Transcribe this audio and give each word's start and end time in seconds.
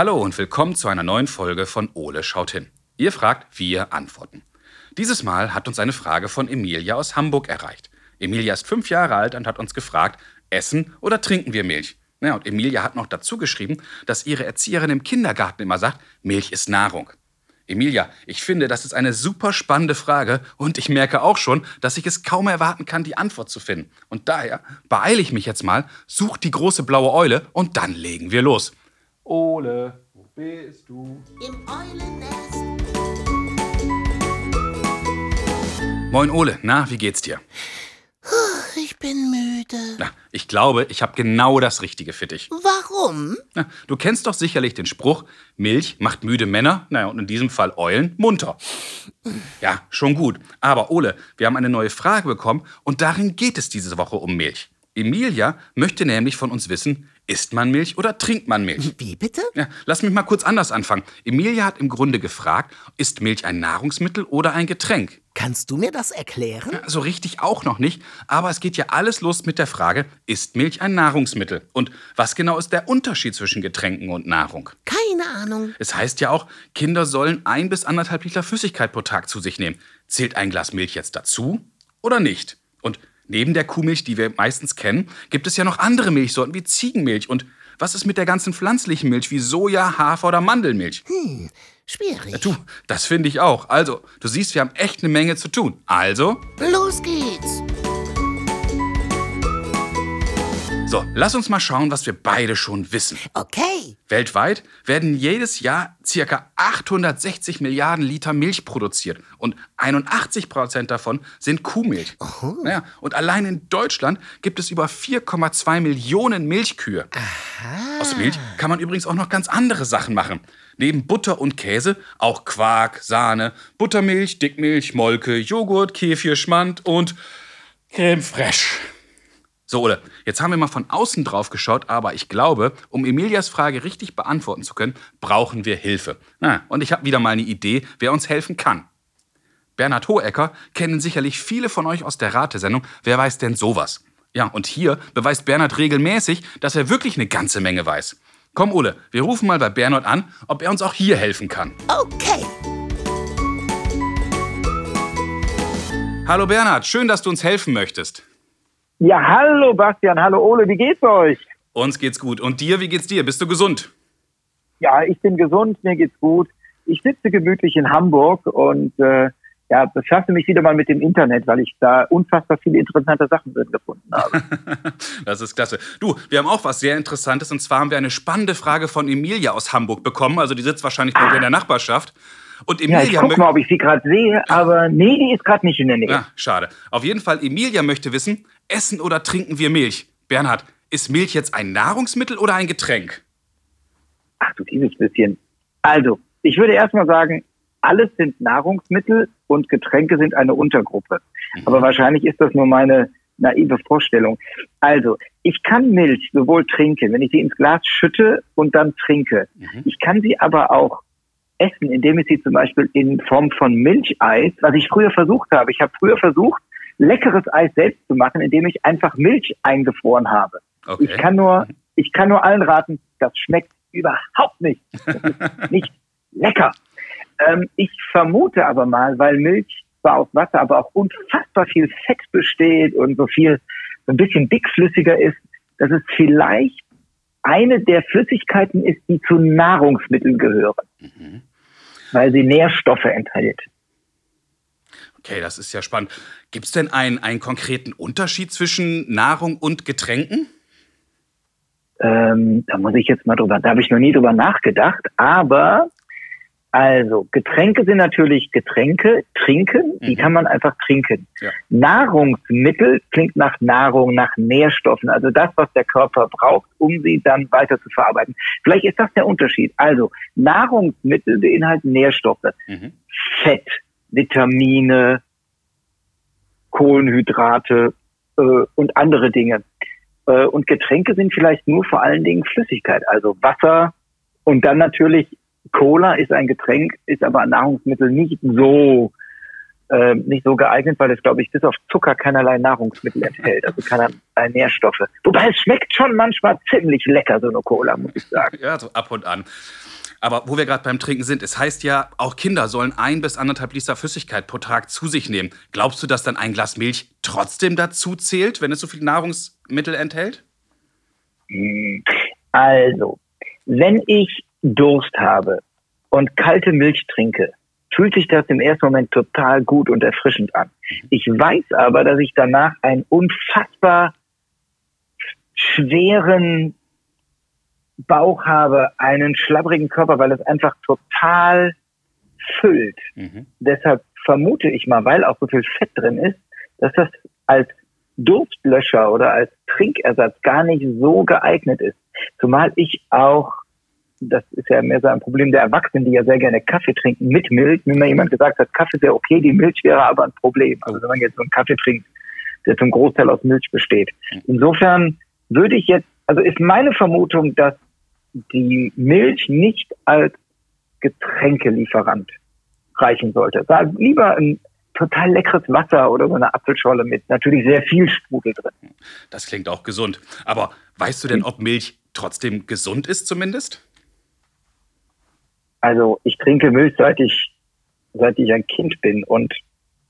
Hallo 0.00 0.16
und 0.16 0.38
willkommen 0.38 0.74
zu 0.74 0.88
einer 0.88 1.02
neuen 1.02 1.26
Folge 1.26 1.66
von 1.66 1.90
Ole 1.92 2.22
schaut 2.22 2.52
hin. 2.52 2.70
Ihr 2.96 3.12
fragt, 3.12 3.58
wir 3.58 3.92
antworten. 3.92 4.40
Dieses 4.96 5.22
Mal 5.22 5.52
hat 5.52 5.68
uns 5.68 5.78
eine 5.78 5.92
Frage 5.92 6.30
von 6.30 6.48
Emilia 6.48 6.94
aus 6.94 7.16
Hamburg 7.16 7.50
erreicht. 7.50 7.90
Emilia 8.18 8.54
ist 8.54 8.66
fünf 8.66 8.88
Jahre 8.88 9.16
alt 9.16 9.34
und 9.34 9.46
hat 9.46 9.58
uns 9.58 9.74
gefragt, 9.74 10.18
essen 10.48 10.94
oder 11.02 11.20
trinken 11.20 11.52
wir 11.52 11.64
Milch? 11.64 11.98
Ja, 12.22 12.34
und 12.34 12.46
Emilia 12.46 12.82
hat 12.82 12.96
noch 12.96 13.08
dazu 13.08 13.36
geschrieben, 13.36 13.76
dass 14.06 14.24
ihre 14.24 14.46
Erzieherin 14.46 14.88
im 14.88 15.02
Kindergarten 15.02 15.64
immer 15.64 15.76
sagt, 15.76 16.00
Milch 16.22 16.50
ist 16.50 16.70
Nahrung. 16.70 17.10
Emilia, 17.66 18.08
ich 18.24 18.42
finde, 18.42 18.68
das 18.68 18.86
ist 18.86 18.94
eine 18.94 19.12
super 19.12 19.52
spannende 19.52 19.94
Frage 19.94 20.40
und 20.56 20.78
ich 20.78 20.88
merke 20.88 21.20
auch 21.20 21.36
schon, 21.36 21.66
dass 21.82 21.98
ich 21.98 22.06
es 22.06 22.22
kaum 22.22 22.48
erwarten 22.48 22.86
kann, 22.86 23.04
die 23.04 23.18
Antwort 23.18 23.50
zu 23.50 23.60
finden. 23.60 23.90
Und 24.08 24.30
daher 24.30 24.62
beeile 24.88 25.20
ich 25.20 25.30
mich 25.30 25.44
jetzt 25.44 25.62
mal, 25.62 25.84
such 26.06 26.38
die 26.38 26.50
große 26.50 26.84
blaue 26.84 27.12
Eule 27.12 27.48
und 27.52 27.76
dann 27.76 27.92
legen 27.92 28.30
wir 28.30 28.40
los. 28.40 28.72
Ole, 29.32 29.92
wo 30.12 30.26
bist 30.34 30.88
du? 30.88 31.22
Im 31.46 31.64
Eulennest. 31.68 32.52
Moin 36.10 36.30
Ole, 36.32 36.58
na, 36.62 36.90
wie 36.90 36.98
geht's 36.98 37.20
dir? 37.20 37.38
Ich 38.74 38.98
bin 38.98 39.30
müde. 39.30 39.76
Na, 40.00 40.10
ich 40.32 40.48
glaube, 40.48 40.84
ich 40.88 41.00
habe 41.02 41.12
genau 41.14 41.60
das 41.60 41.80
Richtige 41.80 42.12
für 42.12 42.26
dich. 42.26 42.50
Warum? 42.50 43.36
Na, 43.54 43.66
du 43.86 43.96
kennst 43.96 44.26
doch 44.26 44.34
sicherlich 44.34 44.74
den 44.74 44.86
Spruch, 44.86 45.24
Milch 45.56 45.98
macht 46.00 46.24
müde 46.24 46.46
Männer, 46.46 46.88
naja, 46.90 47.06
und 47.06 47.20
in 47.20 47.28
diesem 47.28 47.50
Fall 47.50 47.72
Eulen 47.76 48.16
munter. 48.18 48.58
Ja, 49.60 49.82
schon 49.90 50.16
gut. 50.16 50.40
Aber 50.60 50.90
Ole, 50.90 51.14
wir 51.36 51.46
haben 51.46 51.56
eine 51.56 51.68
neue 51.68 51.90
Frage 51.90 52.26
bekommen 52.26 52.64
und 52.82 53.00
darin 53.00 53.36
geht 53.36 53.58
es 53.58 53.68
diese 53.68 53.96
Woche 53.96 54.16
um 54.16 54.34
Milch. 54.34 54.70
Emilia 54.94 55.58
möchte 55.74 56.04
nämlich 56.04 56.36
von 56.36 56.50
uns 56.50 56.68
wissen, 56.68 57.08
Isst 57.30 57.52
man 57.52 57.70
Milch 57.70 57.96
oder 57.96 58.18
trinkt 58.18 58.48
man 58.48 58.64
Milch? 58.64 58.96
Wie 58.98 59.14
bitte? 59.14 59.40
Ja, 59.54 59.68
lass 59.86 60.02
mich 60.02 60.12
mal 60.12 60.24
kurz 60.24 60.42
anders 60.42 60.72
anfangen. 60.72 61.04
Emilia 61.24 61.64
hat 61.64 61.78
im 61.78 61.88
Grunde 61.88 62.18
gefragt, 62.18 62.74
ist 62.96 63.20
Milch 63.20 63.44
ein 63.44 63.60
Nahrungsmittel 63.60 64.24
oder 64.24 64.52
ein 64.52 64.66
Getränk? 64.66 65.20
Kannst 65.34 65.70
du 65.70 65.76
mir 65.76 65.92
das 65.92 66.10
erklären? 66.10 66.70
Ja, 66.72 66.88
so 66.88 66.98
richtig 66.98 67.38
auch 67.38 67.62
noch 67.62 67.78
nicht, 67.78 68.02
aber 68.26 68.50
es 68.50 68.58
geht 68.58 68.76
ja 68.76 68.86
alles 68.88 69.20
los 69.20 69.46
mit 69.46 69.60
der 69.60 69.68
Frage, 69.68 70.06
ist 70.26 70.56
Milch 70.56 70.82
ein 70.82 70.96
Nahrungsmittel? 70.96 71.68
Und 71.72 71.92
was 72.16 72.34
genau 72.34 72.58
ist 72.58 72.72
der 72.72 72.88
Unterschied 72.88 73.36
zwischen 73.36 73.62
Getränken 73.62 74.08
und 74.08 74.26
Nahrung? 74.26 74.70
Keine 74.84 75.28
Ahnung. 75.36 75.72
Es 75.78 75.94
heißt 75.94 76.20
ja 76.20 76.30
auch, 76.30 76.48
Kinder 76.74 77.06
sollen 77.06 77.42
ein 77.46 77.68
bis 77.68 77.84
anderthalb 77.84 78.24
Liter 78.24 78.42
Flüssigkeit 78.42 78.90
pro 78.90 79.02
Tag 79.02 79.28
zu 79.28 79.38
sich 79.38 79.60
nehmen. 79.60 79.78
Zählt 80.08 80.34
ein 80.34 80.50
Glas 80.50 80.72
Milch 80.72 80.96
jetzt 80.96 81.14
dazu 81.14 81.60
oder 82.02 82.18
nicht? 82.18 82.56
Und 82.82 82.98
Neben 83.30 83.54
der 83.54 83.62
Kuhmilch, 83.62 84.02
die 84.02 84.16
wir 84.16 84.32
meistens 84.36 84.74
kennen, 84.74 85.08
gibt 85.30 85.46
es 85.46 85.56
ja 85.56 85.62
noch 85.62 85.78
andere 85.78 86.10
Milchsorten 86.10 86.52
wie 86.52 86.64
Ziegenmilch. 86.64 87.30
Und 87.30 87.46
was 87.78 87.94
ist 87.94 88.04
mit 88.04 88.18
der 88.18 88.26
ganzen 88.26 88.52
pflanzlichen 88.52 89.08
Milch 89.08 89.30
wie 89.30 89.38
Soja, 89.38 89.98
Hafer 89.98 90.28
oder 90.28 90.40
Mandelmilch? 90.40 91.04
Hm, 91.06 91.48
schwierig. 91.86 92.32
Ja, 92.32 92.38
du, 92.38 92.56
das 92.88 93.06
finde 93.06 93.28
ich 93.28 93.38
auch. 93.38 93.68
Also, 93.68 94.02
du 94.18 94.26
siehst, 94.26 94.56
wir 94.56 94.62
haben 94.62 94.74
echt 94.74 95.04
eine 95.04 95.12
Menge 95.12 95.36
zu 95.36 95.46
tun. 95.46 95.80
Also. 95.86 96.40
Los 96.58 97.00
geht's! 97.02 97.62
So, 100.90 101.04
lass 101.14 101.36
uns 101.36 101.48
mal 101.48 101.60
schauen, 101.60 101.92
was 101.92 102.04
wir 102.06 102.20
beide 102.20 102.56
schon 102.56 102.90
wissen. 102.90 103.16
Okay. 103.34 103.96
Weltweit 104.08 104.64
werden 104.84 105.16
jedes 105.16 105.60
Jahr 105.60 105.96
ca. 106.04 106.50
860 106.56 107.60
Milliarden 107.60 108.04
Liter 108.04 108.32
Milch 108.32 108.64
produziert 108.64 109.20
und 109.38 109.54
81 109.76 110.48
Prozent 110.48 110.90
davon 110.90 111.20
sind 111.38 111.62
Kuhmilch. 111.62 112.16
Oh. 112.18 112.56
Naja, 112.64 112.82
und 113.00 113.14
allein 113.14 113.44
in 113.44 113.68
Deutschland 113.68 114.18
gibt 114.42 114.58
es 114.58 114.72
über 114.72 114.86
4,2 114.86 115.78
Millionen 115.78 116.46
Milchkühe. 116.46 117.06
Aha. 117.12 118.00
Aus 118.00 118.16
Milch 118.16 118.36
kann 118.56 118.68
man 118.68 118.80
übrigens 118.80 119.06
auch 119.06 119.14
noch 119.14 119.28
ganz 119.28 119.46
andere 119.46 119.84
Sachen 119.84 120.12
machen. 120.12 120.40
Neben 120.76 121.06
Butter 121.06 121.40
und 121.40 121.56
Käse 121.56 121.98
auch 122.18 122.44
Quark, 122.44 122.98
Sahne, 123.04 123.52
Buttermilch, 123.78 124.40
Dickmilch, 124.40 124.94
Molke, 124.94 125.36
Joghurt, 125.36 125.94
Kefir, 125.94 126.34
Schmand 126.34 126.84
und 126.84 127.14
Creme 127.92 128.22
fraiche. 128.22 128.66
So, 129.70 129.82
Ole, 129.82 130.02
jetzt 130.26 130.40
haben 130.40 130.50
wir 130.50 130.56
mal 130.56 130.66
von 130.66 130.90
außen 130.90 131.22
drauf 131.22 131.48
geschaut, 131.48 131.88
aber 131.88 132.12
ich 132.12 132.28
glaube, 132.28 132.72
um 132.88 133.04
Emilias 133.04 133.48
Frage 133.48 133.84
richtig 133.84 134.16
beantworten 134.16 134.64
zu 134.64 134.74
können, 134.74 134.94
brauchen 135.20 135.64
wir 135.64 135.76
Hilfe. 135.76 136.16
Na, 136.40 136.64
und 136.66 136.82
ich 136.82 136.90
habe 136.90 137.04
wieder 137.04 137.20
mal 137.20 137.30
eine 137.30 137.42
Idee, 137.42 137.86
wer 138.00 138.12
uns 138.12 138.28
helfen 138.28 138.56
kann. 138.56 138.88
Bernhard 139.76 140.08
Hohecker 140.08 140.52
kennen 140.74 141.00
sicherlich 141.00 141.38
viele 141.38 141.68
von 141.68 141.86
euch 141.86 142.02
aus 142.02 142.18
der 142.18 142.34
Ratesendung. 142.34 142.82
Wer 143.04 143.16
weiß 143.16 143.38
denn 143.38 143.54
sowas? 143.54 144.02
Ja, 144.34 144.46
und 144.46 144.66
hier 144.66 144.98
beweist 145.14 145.44
Bernhard 145.44 145.78
regelmäßig, 145.78 146.42
dass 146.58 146.74
er 146.74 146.88
wirklich 146.88 147.14
eine 147.14 147.28
ganze 147.28 147.60
Menge 147.60 147.86
weiß. 147.86 148.16
Komm, 148.54 148.72
Ole, 148.72 148.96
wir 149.12 149.22
rufen 149.22 149.46
mal 149.46 149.60
bei 149.60 149.70
Bernhard 149.70 150.04
an, 150.04 150.34
ob 150.48 150.62
er 150.62 150.72
uns 150.72 150.82
auch 150.82 150.94
hier 150.94 151.16
helfen 151.16 151.46
kann. 151.46 151.74
Okay. 151.86 152.44
Hallo 156.26 156.48
Bernhard, 156.48 156.84
schön, 156.88 157.06
dass 157.06 157.22
du 157.22 157.30
uns 157.30 157.44
helfen 157.44 157.72
möchtest. 157.72 158.24
Ja, 159.02 159.18
hallo 159.26 159.72
Bastian, 159.72 160.20
hallo 160.20 160.44
Ole, 160.44 160.68
wie 160.68 160.76
geht's 160.76 161.02
euch? 161.02 161.38
Uns 161.72 161.98
geht's 161.98 162.20
gut. 162.20 162.38
Und 162.38 162.60
dir, 162.60 162.80
wie 162.80 162.88
geht's 162.88 163.06
dir? 163.06 163.24
Bist 163.24 163.40
du 163.40 163.46
gesund? 163.46 163.90
Ja, 164.78 165.02
ich 165.02 165.18
bin 165.20 165.38
gesund, 165.38 165.82
mir 165.82 165.96
geht's 165.96 166.20
gut. 166.20 166.48
Ich 166.84 167.00
sitze 167.00 167.30
gemütlich 167.30 167.76
in 167.76 167.88
Hamburg 167.88 168.44
und 168.44 168.92
äh, 168.98 169.30
ja, 169.70 169.86
befasse 169.86 170.32
mich 170.32 170.46
wieder 170.48 170.60
mal 170.60 170.74
mit 170.74 170.90
dem 170.90 171.00
Internet, 171.00 171.46
weil 171.46 171.60
ich 171.60 171.74
da 171.80 172.02
unfassbar 172.10 172.58
viele 172.58 172.78
interessante 172.78 173.26
Sachen 173.30 173.54
drin 173.54 173.70
gefunden 173.72 174.10
habe. 174.12 174.42
das 175.24 175.40
ist 175.40 175.56
klasse. 175.56 175.78
Du, 175.98 176.16
wir 176.28 176.38
haben 176.38 176.46
auch 176.46 176.64
was 176.64 176.80
sehr 176.80 176.98
Interessantes 176.98 177.50
und 177.50 177.62
zwar 177.62 177.80
haben 177.80 177.90
wir 177.90 177.96
eine 177.96 178.10
spannende 178.10 178.54
Frage 178.54 178.86
von 178.86 179.08
Emilia 179.08 179.52
aus 179.52 179.72
Hamburg 179.72 180.04
bekommen. 180.04 180.38
Also 180.38 180.52
die 180.52 180.62
sitzt 180.62 180.84
wahrscheinlich 180.84 181.14
bei 181.14 181.26
dir 181.26 181.36
in 181.36 181.40
der 181.40 181.48
Nachbarschaft. 181.48 182.12
Und 182.66 182.80
Emilia 182.80 183.02
ja, 183.02 183.10
ich 183.10 183.16
guck 183.16 183.38
mal, 183.38 183.50
ob 183.50 183.58
ich 183.58 183.68
sie 183.68 183.78
gerade 183.78 184.06
sehe, 184.08 184.42
aber 184.48 184.88
nee, 184.88 185.18
die 185.18 185.34
ist 185.34 185.44
gerade 185.44 185.66
nicht 185.66 185.80
in 185.80 185.88
der 185.88 185.96
Nähe. 185.96 186.10
Ja, 186.10 186.26
schade. 186.36 186.68
Auf 186.90 187.04
jeden 187.04 187.20
Fall, 187.20 187.38
Emilia 187.44 187.82
möchte 187.82 188.12
wissen, 188.12 188.46
essen 188.68 189.00
oder 189.00 189.22
trinken 189.22 189.58
wir 189.58 189.70
Milch? 189.70 190.06
Bernhard, 190.28 190.64
ist 190.90 191.10
Milch 191.10 191.34
jetzt 191.34 191.54
ein 191.54 191.72
Nahrungsmittel 191.72 192.38
oder 192.38 192.54
ein 192.54 192.66
Getränk? 192.66 193.22
Ach 194.38 194.52
du 194.56 194.64
dieses 194.64 194.96
bisschen. 194.96 195.38
Also, 195.82 196.18
ich 196.42 196.56
würde 196.56 196.74
erstmal 196.74 197.06
sagen, 197.06 197.44
alles 197.80 198.10
sind 198.16 198.40
Nahrungsmittel 198.40 199.28
und 199.46 199.68
Getränke 199.68 200.18
sind 200.18 200.34
eine 200.34 200.54
Untergruppe. 200.54 201.20
Mhm. 201.54 201.62
Aber 201.66 201.82
wahrscheinlich 201.82 202.24
ist 202.24 202.40
das 202.40 202.52
nur 202.54 202.66
meine 202.66 203.10
naive 203.38 203.78
Vorstellung. 203.86 204.38
Also, 204.80 205.16
ich 205.42 205.62
kann 205.62 205.90
Milch 205.90 206.30
sowohl 206.32 206.66
trinken, 206.66 207.12
wenn 207.12 207.22
ich 207.22 207.30
sie 207.30 207.40
ins 207.40 207.56
Glas 207.56 207.80
schütte 207.84 208.42
und 208.54 208.74
dann 208.74 208.94
trinke. 208.96 209.48
Mhm. 209.54 209.82
Ich 209.84 209.98
kann 209.98 210.20
sie 210.20 210.38
aber 210.38 210.70
auch 210.70 211.00
essen, 211.60 211.92
indem 211.92 212.18
ich 212.18 212.26
sie 212.26 212.42
zum 212.42 212.54
Beispiel 212.54 212.88
in 212.94 213.20
Form 213.20 213.50
von 213.50 213.74
Milcheis, 213.74 214.52
was 214.60 214.74
ich 214.74 214.88
früher 214.88 215.10
versucht 215.10 215.50
habe. 215.52 215.70
Ich 215.70 215.80
habe 215.80 215.92
früher 215.98 216.16
versucht, 216.16 216.62
leckeres 216.98 217.44
Eis 217.52 217.70
selbst 217.74 218.00
zu 218.08 218.14
machen, 218.14 218.40
indem 218.40 218.66
ich 218.66 218.84
einfach 218.84 219.16
Milch 219.16 219.54
eingefroren 219.62 220.30
habe. 220.30 220.58
Okay. 220.86 221.04
Ich 221.04 221.16
kann 221.18 221.36
nur, 221.36 221.66
ich 221.96 222.12
kann 222.12 222.30
nur 222.30 222.44
allen 222.44 222.62
raten, 222.62 222.98
das 223.18 223.32
schmeckt 223.36 223.72
überhaupt 223.92 224.60
nicht. 224.60 224.80
Das 225.06 225.16
ist 225.16 225.70
nicht 225.70 225.92
lecker. 226.32 226.72
Ähm, 227.46 227.68
ich 227.76 227.90
vermute 228.10 228.66
aber 228.66 228.86
mal, 228.86 229.18
weil 229.18 229.36
Milch 229.36 229.84
zwar 230.00 230.18
aus 230.18 230.28
Wasser, 230.32 230.60
aber 230.60 230.78
auch 230.78 230.90
unfassbar 230.94 231.66
viel 231.66 231.90
Fett 232.06 232.20
besteht 232.32 232.94
und 232.94 233.16
so 233.16 233.26
viel, 233.26 233.60
so 234.06 234.12
ein 234.12 234.16
bisschen 234.16 234.48
dickflüssiger 234.48 235.18
ist, 235.20 235.36
dass 235.78 235.90
es 235.90 236.02
vielleicht 236.16 236.80
eine 237.42 237.80
der 237.80 238.02
Flüssigkeiten 238.04 238.84
ist, 238.84 239.02
die 239.08 239.20
zu 239.26 239.34
Nahrungsmitteln 239.34 240.38
gehören. 240.38 240.86
Mhm 241.00 241.42
weil 242.12 242.32
sie 242.32 242.42
Nährstoffe 242.42 243.04
enthält. 243.04 243.60
Okay, 245.18 245.40
das 245.40 245.58
ist 245.58 245.72
ja 245.72 245.82
spannend. 245.82 246.10
Gibt 246.50 246.64
es 246.64 246.72
denn 246.72 246.92
einen, 246.92 247.18
einen 247.18 247.40
konkreten 247.40 247.92
Unterschied 247.92 248.52
zwischen 248.52 249.12
Nahrung 249.12 249.58
und 249.58 249.84
Getränken? 249.84 250.46
Ähm, 252.00 252.64
da 252.66 252.78
muss 252.78 252.94
ich 252.94 253.06
jetzt 253.06 253.26
mal 253.26 253.36
drüber, 253.36 253.60
da 253.60 253.70
habe 253.70 253.82
ich 253.82 253.90
noch 253.90 253.98
nie 253.98 254.12
drüber 254.12 254.32
nachgedacht, 254.32 255.06
aber 255.16 255.90
also, 256.72 257.26
Getränke 257.32 257.84
sind 257.84 257.96
natürlich 257.96 258.52
Getränke, 258.52 259.24
trinken, 259.34 259.98
die 260.00 260.14
mhm. 260.14 260.16
kann 260.16 260.32
man 260.32 260.46
einfach 260.46 260.76
trinken. 260.86 261.26
Ja. 261.40 261.50
Nahrungsmittel 261.68 263.00
klingt 263.10 263.34
nach 263.34 263.60
Nahrung, 263.60 264.14
nach 264.14 264.36
Nährstoffen, 264.36 265.08
also 265.08 265.30
das, 265.30 265.50
was 265.56 265.72
der 265.72 265.84
Körper 265.84 266.28
braucht, 266.28 266.70
um 266.78 267.00
sie 267.02 267.20
dann 267.24 267.50
weiter 267.50 267.80
zu 267.80 267.88
verarbeiten. 267.90 268.36
Vielleicht 268.62 268.84
ist 268.84 269.00
das 269.00 269.12
der 269.14 269.26
Unterschied. 269.26 269.72
Also, 269.76 270.12
Nahrungsmittel 270.36 271.38
beinhalten 271.38 271.90
Nährstoffe, 271.90 272.38
mhm. 272.68 272.92
Fett, 273.42 273.66
Vitamine, 274.10 275.22
Kohlenhydrate 276.70 277.94
äh, 278.38 278.42
und 278.76 278.96
andere 278.96 279.32
Dinge. 279.32 279.64
Äh, 280.26 280.44
und 280.44 280.68
Getränke 280.68 281.14
sind 281.14 281.34
vielleicht 281.34 281.66
nur 281.66 281.84
vor 281.84 282.00
allen 282.00 282.22
Dingen 282.22 282.44
Flüssigkeit, 282.44 283.02
also 283.08 283.36
Wasser 283.40 283.92
und 284.44 284.64
dann 284.64 284.78
natürlich 284.78 285.26
Cola 285.72 286.14
ist 286.14 286.32
ein 286.32 286.46
Getränk, 286.46 286.94
ist 287.06 287.22
aber 287.22 287.40
ein 287.40 287.50
Nahrungsmittel 287.50 288.10
nicht 288.10 288.38
so 288.42 289.12
äh, 289.90 290.14
nicht 290.14 290.44
so 290.44 290.56
geeignet, 290.56 290.98
weil 290.98 291.10
es, 291.10 291.22
glaube 291.22 291.42
ich, 291.42 291.50
bis 291.50 291.62
auf 291.64 291.74
Zucker 291.90 292.14
keinerlei 292.14 292.58
Nahrungsmittel 292.58 293.22
enthält, 293.24 293.66
also 293.66 293.82
keinerlei 293.82 294.48
Nährstoffe. 294.52 295.00
Wobei 295.24 295.48
es 295.48 295.56
schmeckt 295.56 295.94
schon 295.94 296.14
manchmal 296.14 296.58
ziemlich 296.70 297.04
lecker, 297.06 297.40
so 297.40 297.48
eine 297.48 297.60
Cola, 297.62 297.96
muss 297.96 298.12
ich 298.14 298.24
sagen. 298.26 298.58
Ja, 298.60 298.78
so 298.78 298.90
ab 298.92 299.10
und 299.10 299.26
an. 299.26 299.44
Aber 300.20 300.42
wo 300.46 300.58
wir 300.58 300.66
gerade 300.66 300.84
beim 300.84 300.98
Trinken 300.98 301.24
sind, 301.24 301.42
es 301.42 301.58
heißt 301.58 301.82
ja, 301.82 302.10
auch 302.18 302.36
Kinder 302.36 302.68
sollen 302.68 302.92
ein 302.96 303.22
bis 303.22 303.38
anderthalb 303.38 303.72
Liter 303.72 303.96
Flüssigkeit 303.96 304.46
pro 304.46 304.58
Tag 304.58 304.90
zu 304.90 305.08
sich 305.08 305.30
nehmen. 305.30 305.50
Glaubst 305.72 306.02
du, 306.02 306.06
dass 306.06 306.22
dann 306.22 306.36
ein 306.36 306.52
Glas 306.52 306.76
Milch 306.76 307.08
trotzdem 307.22 307.74
dazu 307.74 308.16
zählt, 308.16 308.60
wenn 308.60 308.70
es 308.70 308.80
so 308.80 308.86
viel 308.86 309.02
Nahrungsmittel 309.02 309.94
enthält? 309.94 310.44
Hm, 311.48 312.04
Also, 312.52 313.18
wenn 313.64 314.02
ich 314.06 314.44
Durst 314.62 315.16
habe 315.16 315.60
und 316.10 316.36
kalte 316.36 316.72
Milch 316.72 317.06
trinke, 317.06 317.52
fühlt 317.94 318.14
sich 318.14 318.28
das 318.28 318.46
im 318.46 318.60
ersten 318.60 318.86
Moment 318.86 319.10
total 319.10 319.62
gut 319.62 319.88
und 319.90 320.02
erfrischend 320.02 320.54
an. 320.54 320.70
Ich 321.08 321.26
weiß 321.26 321.72
aber, 321.72 322.04
dass 322.04 322.18
ich 322.18 322.32
danach 322.34 322.74
einen 322.82 323.04
unfassbar 323.08 324.14
schweren 325.54 326.74
Bauch 328.06 328.44
habe, 328.44 328.92
einen 328.98 329.36
schlabbrigen 329.36 329.88
Körper, 329.88 330.18
weil 330.18 330.32
es 330.32 330.40
einfach 330.42 330.74
total 330.84 331.74
füllt. 332.60 332.98
Mhm. 333.14 333.46
Deshalb 333.60 334.02
vermute 334.24 334.68
ich 334.68 334.86
mal, 334.86 335.04
weil 335.04 335.24
auch 335.24 335.36
so 335.38 335.46
viel 335.46 335.62
Fett 335.78 335.90
drin 335.94 336.18
ist, 336.18 336.38
dass 336.78 336.92
das 336.94 337.08
als 337.46 337.68
Durstlöscher 338.16 339.12
oder 339.12 339.32
als 339.32 339.50
Trinkersatz 339.66 340.40
gar 340.42 340.64
nicht 340.64 340.84
so 340.98 341.24
geeignet 341.24 341.80
ist. 341.80 341.96
Zumal 342.38 342.72
ich 342.76 343.02
auch, 343.10 343.52
das 344.20 344.44
ist 344.52 344.68
ja 344.68 344.82
mehr 344.82 345.00
so 345.00 345.08
ein 345.08 345.20
Problem 345.20 345.50
der 345.50 345.62
Erwachsenen, 345.62 346.04
die 346.04 346.12
ja 346.12 346.24
sehr 346.24 346.38
gerne 346.38 346.60
Kaffee 346.60 346.92
trinken 346.94 347.28
mit 347.28 347.50
Milch. 347.50 347.80
Wenn 347.86 347.98
mir 347.98 348.08
jemand 348.08 348.30
gesagt 348.30 348.58
hat, 348.58 348.72
Kaffee 348.74 348.96
ist 348.96 349.02
ja 349.02 349.12
okay, 349.12 349.40
die 349.40 349.52
Milch 349.52 349.80
wäre 349.82 350.02
aber 350.02 350.24
ein 350.24 350.32
Problem. 350.32 350.78
Also 350.82 351.00
wenn 351.00 351.08
man 351.08 351.20
jetzt 351.20 351.36
so 351.36 351.42
einen 351.42 351.50
Kaffee 351.50 351.76
trinkt, 351.76 352.06
der 352.66 352.76
zum 352.76 352.90
Großteil 352.90 353.30
aus 353.30 353.42
Milch 353.42 353.66
besteht. 353.72 354.10
Insofern 354.46 355.18
würde 355.48 355.76
ich 355.76 355.86
jetzt, 355.86 356.06
also 356.26 356.42
ist 356.42 356.60
meine 356.60 356.92
Vermutung, 356.92 357.54
dass 357.54 357.74
die 358.52 358.92
Milch 358.96 359.48
nicht 359.48 359.90
als 360.04 360.34
Getränkelieferant 361.00 362.30
reichen 362.96 363.32
sollte. 363.32 363.64
Da 363.66 363.80
lieber 363.96 364.36
ein 364.36 364.60
total 364.94 365.32
leckeres 365.32 365.62
Wasser 365.68 366.10
oder 366.10 366.28
so 366.28 366.34
eine 366.34 366.52
Apfelscholle 366.52 367.04
mit 367.04 367.26
natürlich 367.30 367.64
sehr 367.64 367.82
viel 367.82 368.08
Sprudel 368.08 368.52
drin. 368.52 368.90
Das 369.30 369.46
klingt 369.46 369.68
auch 369.68 369.82
gesund. 369.82 370.20
Aber 370.44 370.70
weißt 370.98 371.24
du 371.24 371.28
denn, 371.28 371.42
ob 371.42 371.60
Milch 371.60 371.98
trotzdem 372.12 372.66
gesund 372.66 373.06
ist 373.06 373.26
zumindest? 373.26 373.82
Also 375.80 376.20
ich 376.24 376.36
trinke 376.38 376.70
Milch 376.70 376.94
seit 376.98 377.20
ich 377.20 377.52
seit 378.14 378.38
ich 378.38 378.52
ein 378.52 378.66
Kind 378.66 379.00
bin 379.00 379.24
und 379.24 379.54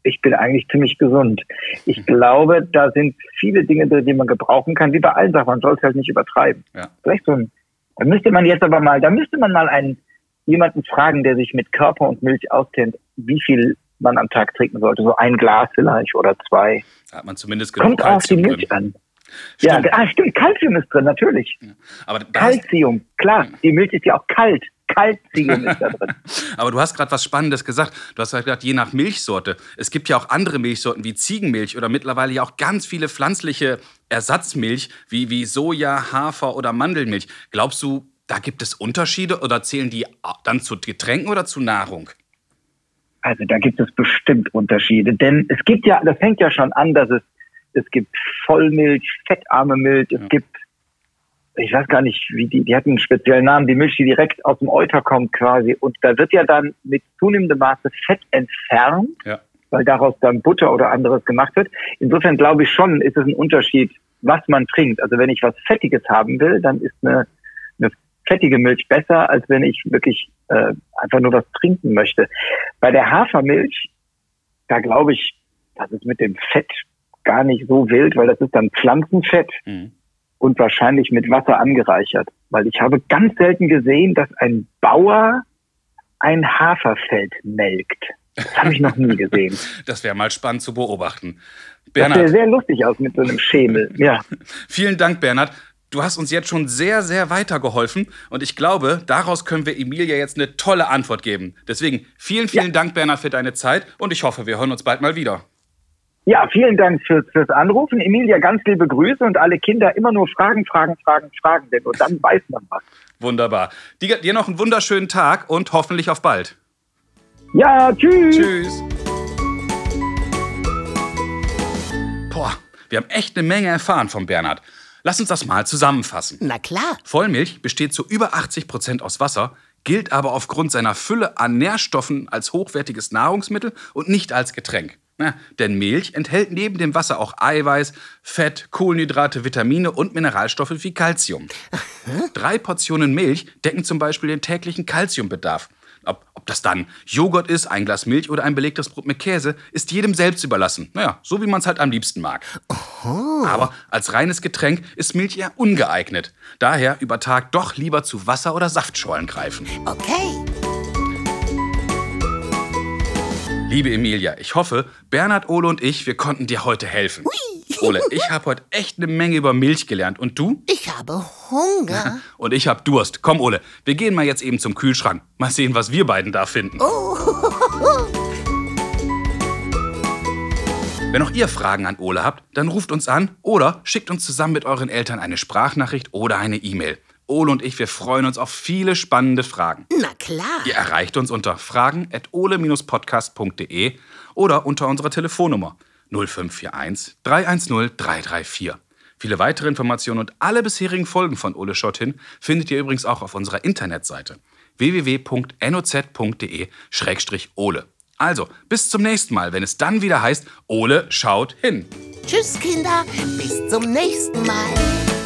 ich 0.03 0.21
bin 0.23 0.33
eigentlich 0.35 0.67
ziemlich 0.69 0.97
gesund. 0.97 1.43
Ich 1.85 2.07
glaube, 2.07 2.67
da 2.73 2.91
sind 2.93 3.15
viele 3.39 3.65
Dinge 3.65 3.87
drin, 3.87 4.07
die 4.07 4.15
man 4.15 4.27
gebrauchen 4.27 4.75
kann, 4.75 4.93
wie 4.93 5.01
bei 5.01 5.11
allen 5.11 5.33
Sachen. 5.33 5.47
Man 5.47 5.61
soll 5.61 5.75
es 5.75 5.83
halt 5.83 5.97
nicht 5.97 6.09
übertreiben. 6.09 6.65
Ja. 6.75 6.89
Vielleicht 7.03 7.27
so 7.27 7.33
ein, 7.33 7.51
da 7.97 8.07
müsste 8.07 8.31
man 8.31 8.47
jetzt 8.47 8.63
aber 8.63 8.81
mal, 8.81 9.01
da 9.01 9.11
müsste 9.11 9.37
man 9.37 9.53
mal 9.53 9.69
einen 9.69 9.99
jemanden 10.47 10.83
fragen, 10.85 11.23
der 11.23 11.37
sich 11.37 11.53
mit 11.53 11.71
Körper 11.73 12.09
und 12.09 12.23
Milch 12.23 12.51
auskennt, 12.51 12.97
wie 13.17 13.41
viel 13.45 13.77
man 13.99 14.17
am 14.17 14.29
Tag 14.31 14.55
trinken 14.55 14.81
sollte. 14.81 15.03
So 15.03 15.15
ein 15.17 15.37
Glas 15.37 15.69
vielleicht 15.75 16.15
oder 16.15 16.35
zwei. 16.49 16.83
Da 17.11 17.19
hat 17.19 17.27
man 17.27 17.37
zumindest 17.37 17.75
genug 17.75 17.89
Kommt 17.89 18.03
auf 18.03 18.23
die 18.25 18.37
Kalzium 18.37 18.41
Milch 18.41 18.69
drin. 18.69 18.77
an. 18.79 18.95
Ja, 19.61 19.75
Stimmt. 19.79 19.95
ah, 19.95 20.09
stimmt. 20.09 20.35
Calcium 20.35 20.77
ist 20.77 20.89
drin, 20.89 21.05
natürlich. 21.05 21.59
Aber, 22.07 22.19
da 22.19 22.41
hast, 22.41 22.63
Calcium, 22.63 23.03
klar. 23.17 23.47
Die 23.63 23.71
Milch 23.73 23.93
ist 23.93 24.05
ja 24.05 24.19
auch 24.19 24.27
kalt. 24.27 24.65
Calcium 24.95 25.65
ist 25.67 25.81
da 25.81 25.89
drin. 25.91 26.15
aber 26.57 26.71
du 26.71 26.81
hast 26.81 26.95
gerade 26.97 27.11
was 27.11 27.25
Spannendes 27.25 27.65
gesagt. 27.65 27.93
Du 28.15 28.23
hast 28.23 28.33
gesagt, 28.33 28.63
je 28.65 28.73
nach 28.75 28.93
Milchsorte. 28.93 29.57
Es 29.77 29.91
gibt 29.91 30.09
ja 30.09 30.17
auch 30.17 30.29
andere 30.31 30.59
Milchsorten 30.59 31.05
wie 31.05 31.15
Ziegenmilch 31.15 31.77
oder 31.77 31.89
mittlerweile 31.89 32.33
ja 32.33 32.43
auch 32.43 32.57
ganz 32.57 32.87
viele 32.87 33.09
pflanzliche 33.09 33.79
Ersatzmilch 34.09 34.91
wie, 35.09 35.31
wie 35.31 35.45
Soja, 35.45 36.13
Hafer 36.13 36.57
oder 36.57 36.73
Mandelmilch. 36.73 37.29
Glaubst 37.51 37.83
du, 37.83 38.07
da 38.27 38.39
gibt 38.39 38.63
es 38.63 38.75
Unterschiede 38.75 39.41
oder 39.41 39.63
zählen 39.63 39.91
die 39.91 40.07
dann 40.45 40.61
zu 40.61 40.79
Getränken 40.81 41.29
oder 41.29 41.45
zu 41.45 41.61
Nahrung? 41.61 42.11
Also 43.23 43.45
da 43.45 43.59
gibt 43.59 43.81
es 43.81 43.91
bestimmt 43.93 44.53
Unterschiede, 44.55 45.13
denn 45.15 45.47
es 45.51 45.59
gibt 45.65 45.87
ja, 45.87 46.01
das 46.05 46.17
fängt 46.19 46.41
ja 46.41 46.51
schon 46.51 46.73
an, 46.73 46.95
dass 46.95 47.11
es 47.11 47.23
es 47.73 47.89
gibt 47.91 48.15
Vollmilch, 48.47 49.05
fettarme 49.27 49.77
Milch, 49.77 50.11
es 50.11 50.21
Ja. 50.21 50.27
gibt, 50.29 50.57
ich 51.57 51.73
weiß 51.73 51.87
gar 51.89 52.03
nicht, 52.03 52.23
wie 52.33 52.47
die, 52.47 52.65
die 52.65 52.75
hatten 52.77 52.91
einen 52.91 52.99
speziellen 52.99 53.45
Namen, 53.45 53.67
die 53.67 53.75
Milch, 53.75 53.97
die 53.97 54.05
direkt 54.05 54.45
aus 54.45 54.59
dem 54.61 54.69
Euter 54.69 55.03
kommt 55.03 55.33
quasi, 55.33 55.77
und 55.79 55.97
da 56.03 56.17
wird 56.17 56.33
ja 56.33 56.45
dann 56.45 56.75
mit 56.85 57.03
zunehmendem 57.19 57.59
Maße 57.59 57.91
Fett 58.07 58.21
entfernt, 58.31 59.11
Ja. 59.25 59.41
weil 59.71 59.85
daraus 59.85 60.15
dann 60.21 60.41
Butter 60.43 60.73
oder 60.73 60.91
anderes 60.91 61.25
gemacht 61.25 61.55
wird. 61.57 61.69
Insofern 61.99 62.37
glaube 62.37 62.63
ich 62.63 62.71
schon, 62.71 63.01
ist 63.01 63.17
es 63.17 63.27
ein 63.27 63.35
Unterschied, 63.35 63.93
was 64.23 64.41
man 64.49 64.67
trinkt. 64.67 65.03
Also 65.03 65.19
wenn 65.19 65.31
ich 65.31 65.43
was 65.43 65.55
Fettiges 65.67 66.03
haben 66.09 66.39
will, 66.41 66.61
dann 66.61 66.81
ist 66.81 66.95
eine, 67.03 67.27
eine 67.81 67.91
fettige 68.27 68.59
Milch 68.59 68.87
besser, 68.89 69.29
als 69.31 69.49
wenn 69.49 69.63
ich 69.65 69.83
wirklich 69.87 70.31
äh, 70.49 70.73
einfach 71.03 71.21
nur 71.21 71.33
was 71.33 71.45
trinken 71.61 71.95
möchte. 71.95 72.29
Bei 72.81 72.91
der 72.91 73.11
Hafermilch, 73.11 73.91
da 74.69 74.79
glaube 74.81 75.15
ich, 75.15 75.35
das 75.75 75.91
ist 75.93 76.05
mit 76.05 76.21
dem 76.21 76.37
Fett 76.53 76.71
gar 77.25 77.45
nicht 77.45 77.67
so 77.67 77.89
wild, 77.89 78.15
weil 78.17 78.29
das 78.29 78.41
ist 78.41 78.55
dann 78.55 78.71
Pflanzenfett 78.71 79.51
Mhm. 79.65 79.93
Und 80.41 80.59
wahrscheinlich 80.59 81.11
mit 81.13 81.31
Wasser 81.31 81.61
angereichert. 81.61 82.29
Weil 82.49 82.67
ich 82.67 82.81
habe 82.81 83.01
ganz 83.09 83.37
selten 83.37 83.69
gesehen, 83.69 84.15
dass 84.15 84.29
ein 84.39 84.67
Bauer 84.81 85.43
ein 86.19 86.45
Haferfeld 86.45 87.33
melkt. 87.45 88.05
Das 88.35 88.57
habe 88.57 88.73
ich 88.73 88.81
noch 88.81 88.97
nie 88.97 89.17
gesehen. 89.17 89.57
Das 89.87 90.03
wäre 90.03 90.15
mal 90.15 90.31
spannend 90.31 90.63
zu 90.63 90.75
beobachten. 90.75 91.41
Das 91.85 91.93
Bernhard, 91.93 92.21
sähe 92.21 92.29
sehr 92.29 92.47
lustig 92.47 92.85
aus 92.85 92.99
mit 92.99 93.15
so 93.15 93.23
einem 93.23 93.39
Schemel. 93.39 93.93
Ja. 93.97 94.21
Vielen 94.69 94.97
Dank, 94.97 95.21
Bernhard. 95.21 95.53
Du 95.91 96.03
hast 96.03 96.17
uns 96.17 96.31
jetzt 96.31 96.49
schon 96.49 96.69
sehr, 96.69 97.03
sehr 97.03 97.31
weitergeholfen 97.31 98.07
und 98.31 98.43
ich 98.43 98.55
glaube, 98.55 99.03
daraus 99.07 99.45
können 99.45 99.67
wir 99.67 99.77
Emilia 99.77 100.17
jetzt 100.17 100.37
eine 100.37 100.57
tolle 100.57 100.89
Antwort 100.89 101.23
geben. 101.23 101.57
Deswegen 101.67 102.07
vielen, 102.17 102.49
vielen 102.49 102.73
Dank, 102.73 102.95
Bernhard, 102.95 103.19
für 103.19 103.31
deine 103.31 103.55
Zeit 103.55 103.87
und 103.99 104.13
ich 104.13 104.23
hoffe, 104.23 104.47
wir 104.47 104.59
hören 104.59 104.71
uns 104.71 104.85
bald 104.85 105.01
mal 105.01 105.17
wieder. 105.17 105.45
Ja, 106.27 106.47
vielen 106.53 106.77
Dank 106.77 107.01
fürs, 107.07 107.25
fürs 107.33 107.49
Anrufen. 107.49 108.01
Emilia, 108.01 108.39
ganz 108.39 108.63
liebe 108.67 108.87
Grüße 108.87 109.25
und 109.25 109.39
alle 109.39 109.59
Kinder 109.59 109.97
immer 109.97 110.13
nur 110.13 110.29
Fragen, 110.29 110.67
Fragen, 110.67 110.97
Fragen, 111.03 111.31
Fragen, 111.41 111.69
denn 111.71 111.83
nur 111.83 111.95
dann 111.95 112.23
weiß 112.23 112.43
man 112.49 112.67
was. 112.69 112.83
Wunderbar. 113.21 113.71
Dir, 114.03 114.21
dir 114.21 114.35
noch 114.35 114.47
einen 114.47 114.59
wunderschönen 114.59 115.09
Tag 115.09 115.49
und 115.49 115.73
hoffentlich 115.73 116.11
auf 116.11 116.21
bald. 116.21 116.57
Ja, 117.55 117.91
tschüss. 117.93 118.37
Tschüss. 118.37 118.83
Boah, 122.33 122.53
wir 122.91 122.99
haben 122.99 123.09
echt 123.09 123.37
eine 123.37 123.49
Menge 123.49 123.69
erfahren 123.69 124.09
von 124.09 124.27
Bernhard. 124.27 124.63
Lass 125.03 125.19
uns 125.19 125.31
das 125.31 125.47
mal 125.47 125.67
zusammenfassen. 125.67 126.39
Na 126.43 126.59
klar. 126.59 126.99
Vollmilch 127.05 127.63
besteht 127.63 127.95
zu 127.95 128.07
über 128.07 128.35
80 128.35 128.69
Prozent 128.69 129.03
aus 129.03 129.21
Wasser, 129.21 129.57
gilt 129.85 130.13
aber 130.13 130.33
aufgrund 130.33 130.73
seiner 130.73 130.95
Fülle 130.95 131.39
an 131.39 131.59
Nährstoffen 131.59 132.29
als 132.29 132.53
hochwertiges 132.53 133.13
Nahrungsmittel 133.13 133.73
und 133.93 134.09
nicht 134.09 134.33
als 134.33 134.53
Getränk. 134.53 134.99
Na, 135.19 135.35
denn 135.59 135.75
Milch 135.75 136.15
enthält 136.15 136.51
neben 136.51 136.79
dem 136.79 136.95
Wasser 136.95 137.21
auch 137.21 137.35
Eiweiß, 137.37 137.93
Fett, 138.23 138.69
Kohlenhydrate, 138.71 139.45
Vitamine 139.45 139.93
und 139.93 140.15
Mineralstoffe 140.15 140.73
wie 140.83 140.95
Calcium. 140.95 141.49
Drei 142.33 142.57
Portionen 142.57 143.13
Milch 143.13 143.47
decken 143.63 143.85
zum 143.85 143.99
Beispiel 143.99 144.31
den 144.31 144.41
täglichen 144.41 144.87
Calciumbedarf. 144.87 145.69
Ob, 146.05 146.25
ob 146.35 146.47
das 146.47 146.63
dann 146.63 146.87
Joghurt 147.07 147.49
ist, 147.49 147.67
ein 147.67 147.85
Glas 147.85 148.07
Milch 148.07 148.31
oder 148.31 148.45
ein 148.45 148.55
belegtes 148.55 148.89
Brot 148.89 149.07
mit 149.07 149.19
Käse, 149.19 149.55
ist 149.73 149.93
jedem 149.93 150.15
selbst 150.15 150.43
überlassen. 150.45 150.91
Naja, 150.95 151.19
so 151.23 151.43
wie 151.43 151.47
man 151.47 151.61
es 151.61 151.67
halt 151.67 151.79
am 151.79 151.91
liebsten 151.91 152.21
mag. 152.21 152.45
Aber 153.03 153.73
als 153.91 154.13
reines 154.13 154.41
Getränk 154.41 154.83
ist 154.97 155.15
Milch 155.15 155.39
eher 155.39 155.53
ungeeignet. 155.57 156.33
Daher 156.59 156.97
über 157.01 157.21
Tag 157.21 157.53
doch 157.53 157.77
lieber 157.77 158.03
zu 158.03 158.27
Wasser- 158.27 158.55
oder 158.55 158.69
Saftschorlen 158.69 159.27
greifen. 159.27 159.67
Okay. 159.85 160.45
Liebe 163.69 163.93
Emilia, 163.93 164.37
ich 164.39 164.57
hoffe, 164.57 164.87
Bernhard, 165.11 165.49
Ole 165.49 165.69
und 165.69 165.81
ich, 165.81 166.07
wir 166.07 166.17
konnten 166.17 166.49
dir 166.49 166.65
heute 166.65 166.87
helfen. 166.87 167.25
Ole, 167.83 168.01
ich 168.11 168.31
habe 168.31 168.47
heute 168.47 168.63
echt 168.71 168.97
eine 168.99 169.07
Menge 169.07 169.37
über 169.37 169.53
Milch 169.55 169.87
gelernt. 169.87 170.19
Und 170.19 170.39
du? 170.39 170.63
Ich 170.67 170.95
habe 170.95 171.25
Hunger. 171.51 172.21
Und 172.37 172.53
ich 172.53 172.69
habe 172.69 172.83
Durst. 172.83 173.23
Komm, 173.23 173.41
Ole, 173.41 173.63
wir 173.85 173.95
gehen 173.95 174.15
mal 174.15 174.25
jetzt 174.25 174.43
eben 174.43 174.59
zum 174.59 174.75
Kühlschrank. 174.75 175.23
Mal 175.39 175.51
sehen, 175.51 175.75
was 175.75 175.91
wir 175.91 176.05
beiden 176.07 176.33
da 176.33 176.45
finden. 176.47 176.79
Wenn 181.13 181.23
auch 181.23 181.31
ihr 181.31 181.49
Fragen 181.49 181.87
an 181.87 181.97
Ole 181.99 182.23
habt, 182.23 182.45
dann 182.55 182.69
ruft 182.69 182.93
uns 182.93 183.09
an 183.09 183.31
oder 183.43 183.81
schickt 183.83 184.11
uns 184.11 184.25
zusammen 184.25 184.53
mit 184.53 184.65
euren 184.65 184.89
Eltern 184.89 185.19
eine 185.19 185.37
Sprachnachricht 185.37 186.11
oder 186.13 186.39
eine 186.39 186.59
E-Mail. 186.59 186.99
Ole 187.27 187.51
und 187.51 187.65
ich, 187.65 187.77
wir 187.79 187.89
freuen 187.89 188.27
uns 188.27 188.39
auf 188.39 188.51
viele 188.51 188.95
spannende 188.95 189.43
Fragen. 189.43 189.87
Na 190.01 190.11
klar. 190.19 190.61
Ihr 190.67 190.75
erreicht 190.75 191.17
uns 191.17 191.31
unter 191.31 191.57
fragen.ole-podcast.de 191.57 193.97
oder 194.35 194.67
unter 194.67 194.89
unserer 194.89 195.11
Telefonnummer 195.11 195.77
0541 196.11 197.17
310 197.23 197.97
334. 197.97 198.73
Viele 199.19 199.39
weitere 199.39 199.69
Informationen 199.69 200.21
und 200.21 200.33
alle 200.39 200.63
bisherigen 200.63 201.07
Folgen 201.07 201.37
von 201.37 201.55
Ole 201.55 201.75
Schottin 201.75 202.19
findet 202.41 202.71
ihr 202.71 202.79
übrigens 202.79 203.05
auch 203.05 203.21
auf 203.23 203.35
unserer 203.35 203.65
Internetseite 203.65 204.39
www.noz.de-ole. 204.79 205.59
Also, 208.17 208.49
bis 208.69 208.91
zum 208.91 209.03
nächsten 209.03 209.35
Mal, 209.35 209.53
wenn 209.53 209.63
es 209.63 209.77
dann 209.77 210.03
wieder 210.03 210.23
heißt, 210.23 210.47
Ole 210.67 211.07
schaut 211.11 211.55
hin. 211.61 211.87
Tschüss, 212.27 212.59
Kinder. 212.61 213.05
Bis 213.37 213.69
zum 213.69 213.93
nächsten 213.93 214.43
Mal. 214.47 215.20